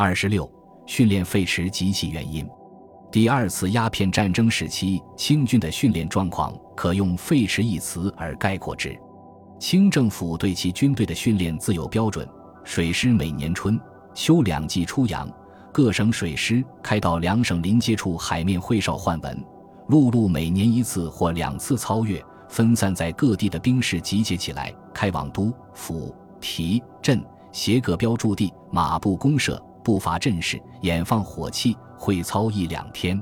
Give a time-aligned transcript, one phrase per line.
[0.00, 0.48] 二十六，
[0.86, 2.48] 训练废弛及其原因。
[3.10, 8.96] 第二次鸦片战争时期，清军的训练状况可用“废弛”一词而概括之。
[9.58, 12.24] 清政府对其军队的训练自有标准，
[12.62, 13.76] 水师每年春
[14.14, 15.28] 秋两季出洋，
[15.72, 19.34] 各省水师开到两省临接处海面会哨换文；
[19.88, 27.20] 陆路每年一次或两次操越，分散在各地的兵士集结起来，开往都、府、提、镇、
[27.50, 29.60] 协各标驻地，马步公社。
[29.88, 33.18] 步伐阵势，演放火器，会操一两天。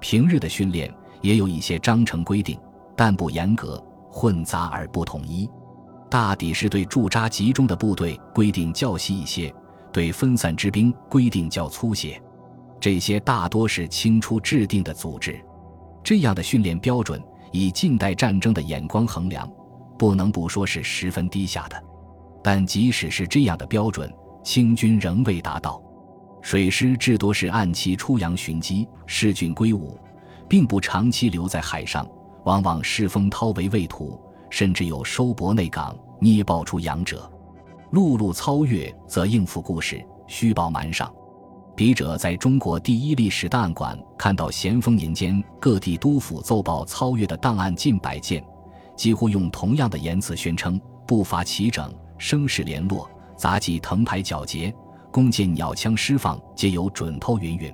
[0.00, 2.60] 平日的训练也有一些章程规定，
[2.94, 5.48] 但不严格，混杂而不统一。
[6.10, 9.50] 大抵是对驻扎集中的部队规定较细一些，
[9.94, 12.22] 对分散之兵规定较粗些。
[12.78, 15.42] 这些大多是清初制定的组织。
[16.02, 17.18] 这样的训练标准，
[17.50, 19.50] 以近代战争的眼光衡量，
[19.98, 21.82] 不能不说是十分低下的。
[22.42, 24.12] 但即使是这样的标准，
[24.42, 25.82] 清军仍未达到。
[26.44, 29.98] 水师至多是按期出洋巡击，视郡归伍，
[30.46, 32.06] 并不长期留在海上，
[32.44, 34.20] 往往失风涛为畏途，
[34.50, 37.32] 甚至有收泊内港、捏爆出洋者。
[37.92, 41.10] 陆路操越则应付故事，虚报瞒上。
[41.74, 48.44] 笔者在中国第一历史档案馆看到咸丰年间各地督府奏报操越的档案近百件，
[48.94, 54.70] 几乎用同样的言辞宣称步伐齐整，声势联络，杂技腾排皎洁。
[55.14, 57.72] 弓箭、鸟枪释放，皆有准头云云。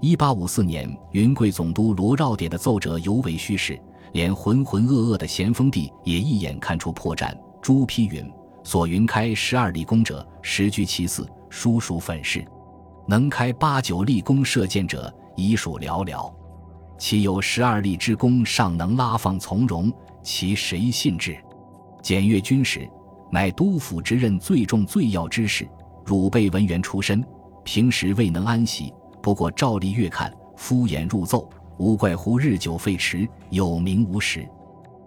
[0.00, 3.80] 一八五四年，云贵总督罗绕典的奏折尤为虚实，
[4.10, 7.32] 连浑浑噩噩的咸丰帝也一眼看出破绽。
[7.62, 8.28] 朱批云
[8.64, 12.40] ：“所云开十二立功者，实居其四，殊属粉饰；
[13.06, 16.28] 能开八九立功射箭者，已属寥寥。
[16.98, 19.92] 其有十二立之功，尚能拉放从容，
[20.24, 21.36] 其谁信之？
[22.02, 22.90] 检阅军史，
[23.30, 25.68] 乃督府之任最重最要之事。”
[26.04, 27.24] 汝辈文员出身，
[27.64, 34.46] 平时未能安息，不过照例阅看，敷衍入奏，无怪乎日久废弛，有名无实。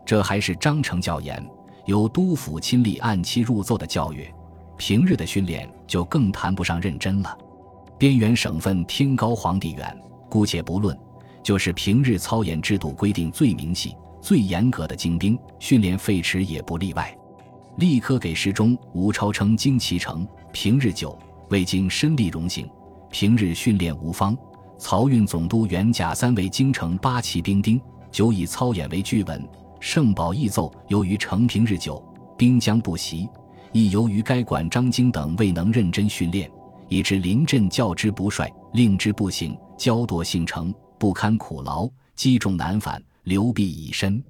[0.06, 1.46] 这还是章程较严，
[1.86, 4.28] 由督府亲力按期入奏的教育，
[4.78, 7.38] 平日的训练就更谈不上认真了。
[7.98, 9.98] 边缘省份天高皇帝远，
[10.30, 10.98] 姑且不论，
[11.44, 17.16] 就是平日操演制度规定最明细、最严格的精兵训练废弛也不例外。
[17.78, 21.18] 立刻给事中吴超称精其成，平日久
[21.50, 22.68] 未经身力荣行，
[23.10, 24.38] 平日训练无方。
[24.80, 27.82] 漕运总督原甲三位京城八旗兵丁，
[28.12, 29.48] 久以操演为据文。
[29.80, 32.04] 圣保义奏，由于成平日久，
[32.38, 33.28] 兵将不习，
[33.72, 36.50] 亦由于该管张京等未能认真训练，
[36.90, 44.24] 以致临阵教之不率，令之不行，骄惰性成，不堪苦劳，积重难返，流弊已深。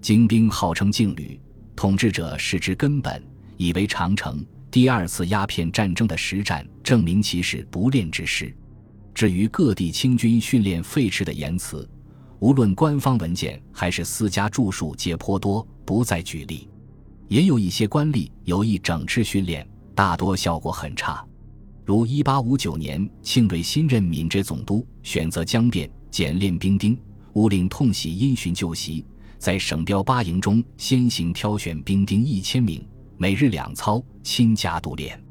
[0.00, 1.40] 精兵号称劲旅。
[1.76, 3.20] 统治者视之根本，
[3.56, 4.44] 以为长城。
[4.74, 8.52] 第二次鸦片战争的实战证明其是不练之师。
[9.14, 11.88] 至于各地清军训练废弛的言辞，
[12.40, 16.68] 无论官方文件还是私家著述，皆颇多，不再举例。
[17.28, 19.64] 也有一些官吏有意整治训练，
[19.94, 21.24] 大多效果很差。
[21.84, 26.98] 如1859年，庆瑞新任闽浙总督，选择江边简练兵丁，
[27.34, 29.06] 吴令痛喜因循旧习。
[29.38, 32.84] 在省标八营中先行挑选兵丁一千名，
[33.16, 35.22] 每日两操，亲加督练。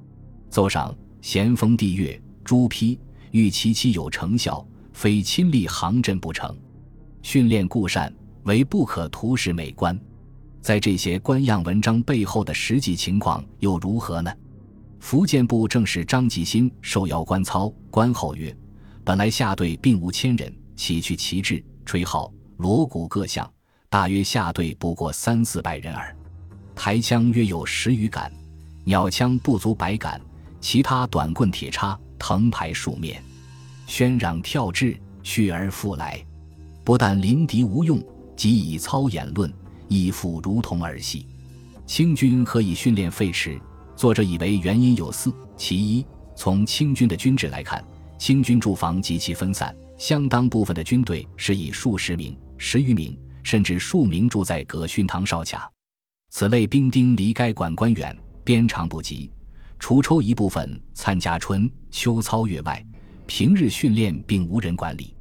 [0.50, 3.00] 奏上，咸丰帝曰：“朱批
[3.32, 6.56] 欲其妻有成效，非亲力行阵不成。
[7.22, 8.14] 训练固善，
[8.44, 10.00] 唯不可图示美观。
[10.62, 14.32] 在这些官样文章背后的实际情况又如何呢？”
[15.00, 18.56] 福建部正是张继新受邀观操，观后曰
[19.04, 23.50] ：“本来下队并无千人，起去旗帜、吹号、锣鼓各项。”
[23.90, 26.16] 大约下队不过三四百人耳，
[26.75, 28.31] 抬枪约有十余杆，
[28.84, 30.19] 鸟枪不足百杆，
[30.59, 33.23] 其他短棍铁叉藤排数面，
[33.88, 36.23] 喧嚷跳掷，去而复来，
[36.84, 38.03] 不但临敌无用，
[38.35, 39.51] 即以操演论，
[39.88, 41.25] 亦复如同儿戏。
[41.85, 43.59] 清军何以训练废弛？
[43.95, 46.05] 作者以为原因有四：其一，
[46.35, 47.84] 从清军的军制来看，
[48.17, 53.17] 清军驻防极其分散，相当部分的军队是以数十名、十余名。
[53.43, 55.69] 甚至数名住在葛训堂哨卡，
[56.35, 59.30] 此类兵丁离该管官远，鞭长不及，
[59.78, 62.84] 除抽一部分参加春秋操越外，
[63.28, 65.16] 平日训练并无人管理。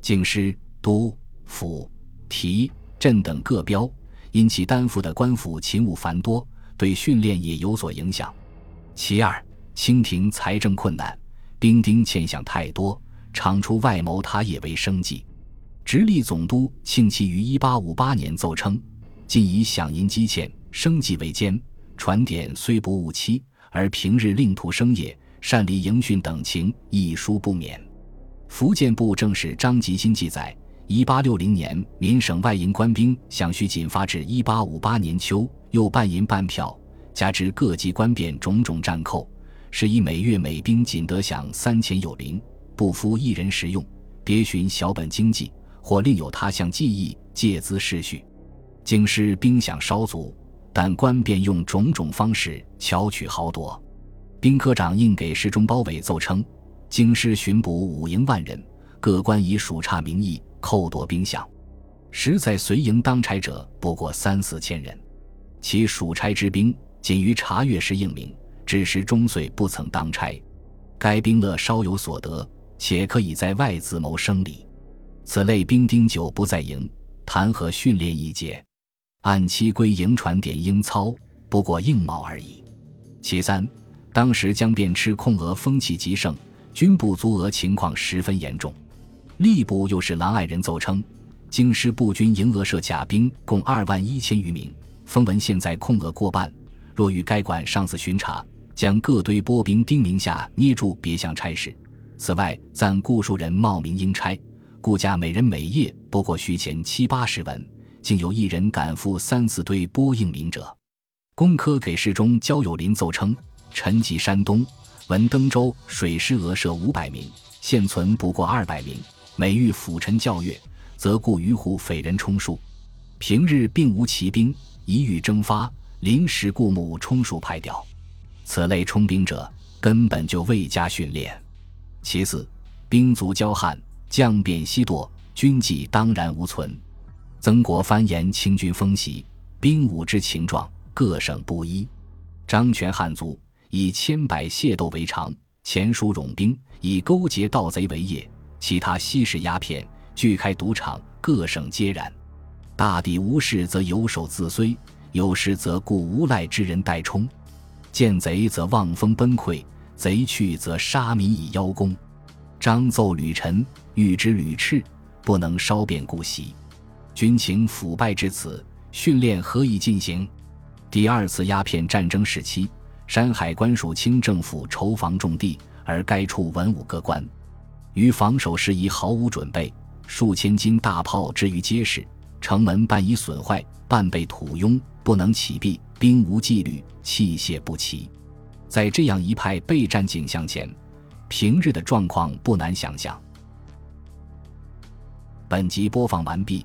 [0.00, 1.90] 京师、都、府、
[2.28, 3.90] 提、镇等各标，
[4.30, 8.32] 因其担负的官府勤务繁多，对训练也有所影响。
[8.94, 9.44] 其二，
[9.74, 11.18] 清廷财政困难，
[11.58, 15.26] 兵丁欠饷太多，常出外谋他业为生计。
[15.84, 18.80] 直隶总督庆期于一八五八年奏称
[19.26, 21.60] ：“今以饷银积欠，生计为艰。
[21.96, 27.80] 传典虽不误期，而平日令徒生业，擅离营训等情，一书不免。
[28.48, 30.54] 福建部正史张吉新记载，
[30.86, 36.76] 一八六零年，闽省外营官兵饷需仅发至一八五八年秋，又半银半票，
[37.14, 39.30] 加之各级官变种种战扣，
[39.70, 42.40] 是以每月每兵仅得饷三千有零，
[42.76, 43.84] 不敷一人食用。
[44.24, 48.24] 别寻小本经济，或另有他项技艺，借资世序。
[48.84, 50.34] 京师兵饷稍足，
[50.72, 53.80] 但官便用种种方式巧取豪夺。
[54.40, 56.44] 兵科长应给侍中包伟奏称，
[56.88, 58.62] 京师巡捕五营万人，
[59.00, 61.46] 各官以属差名义扣夺兵饷，
[62.10, 64.98] 实在随营当差者不过三四千人，
[65.60, 68.34] 其属差之兵仅于查阅时应名，
[68.66, 70.32] 至时终岁不曾当差。
[70.98, 72.48] 该兵乐稍有所得。
[72.78, 74.66] 且可以在外自谋生理，
[75.24, 76.90] 此类兵丁久不在营，
[77.24, 78.60] 谈何训练一节？
[79.22, 81.14] 按期归营传点应操，
[81.48, 82.62] 不过应卯而已。
[83.20, 83.66] 其三，
[84.12, 86.36] 当时江边吃空额风气极盛，
[86.74, 88.74] 军部足额情况十分严重。
[89.38, 91.02] 吏部又是狼爱人奏称，
[91.48, 94.74] 京师步军营额设甲兵共二万一千余名，
[95.04, 96.52] 风闻现在空额过半，
[96.92, 101.72] 若与该管上司巡查，将各堆拨兵丁名下捏住别项差事。
[102.18, 104.36] 此外，暂雇数人冒名应差，
[104.80, 107.64] 雇价每人每夜不过需钱七八十文，
[108.02, 110.76] 竟有一人敢赴三四堆拨应名者。
[111.34, 113.34] 工科给事中焦友林奏称：
[113.72, 114.66] 臣及山东，
[115.06, 118.96] 闻登州水师额设五百名，现存不过二百名。
[119.36, 120.60] 每遇辅臣教阅，
[120.96, 122.58] 则雇渔户匪人充数。
[123.18, 127.82] 平日并无骑兵，一遇征发，临时雇木充数派调。
[128.44, 129.50] 此类充兵者，
[129.80, 131.40] 根本就未加训练。
[132.02, 132.46] 其次，
[132.88, 136.76] 兵卒骄悍，将变西堕，军纪当然无存。
[137.42, 139.26] 曾国藩言清军风习，
[139.58, 141.88] 兵伍之情状，各省不一。
[142.46, 143.36] 张权汉族
[143.68, 145.34] 以千百械斗为常，
[145.64, 148.30] 前书冗兵以勾结盗贼为业，
[148.60, 149.84] 其他吸食鸦片，
[150.14, 152.12] 俱开赌场，各省皆然。
[152.76, 154.76] 大抵无事则有守自虽，
[155.10, 157.28] 有事则雇无赖之人代充。
[157.90, 159.64] 见贼则望风崩溃。
[159.96, 161.96] 贼去则杀民以邀功，
[162.60, 164.80] 张奏吕臣欲知吕赤，
[165.22, 166.54] 不能稍变故袭。
[167.14, 170.26] 军情腐败至此，训练何以进行？
[170.90, 172.68] 第二次鸦片战争时期，
[173.06, 177.24] 山海关属清政府筹防重地，而该处文武各官
[177.94, 179.72] 于防守事宜毫无准备，
[180.06, 182.06] 数千斤大炮置于街市，
[182.40, 188.08] 城门半已损坏，半被土拥，不能起闭，兵无纪律，器械不齐。
[188.68, 190.74] 在这样一派备战景象前，
[191.28, 193.20] 平日的状况不难想象。
[195.48, 196.64] 本集播放完毕，